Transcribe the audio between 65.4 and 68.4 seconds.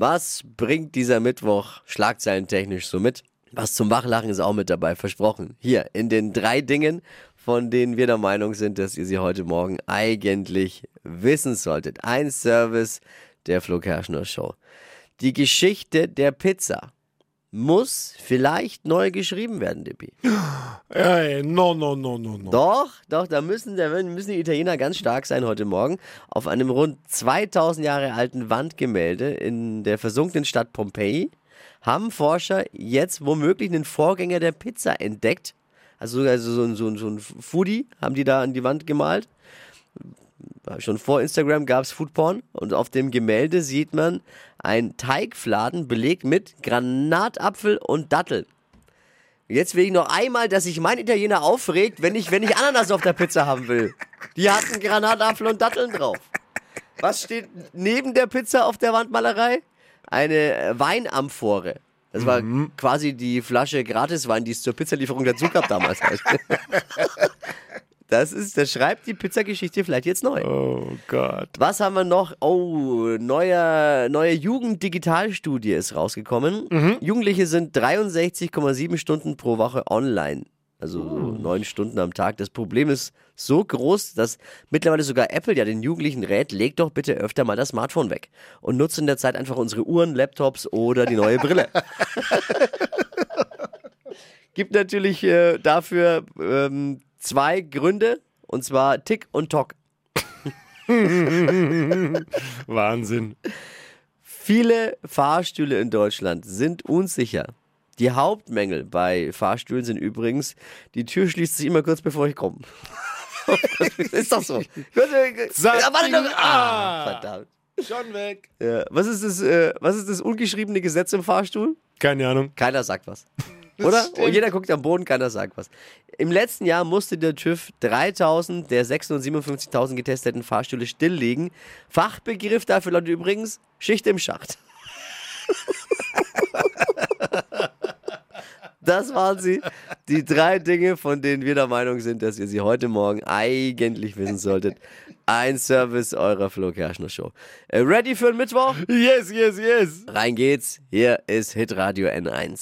gab damals. Das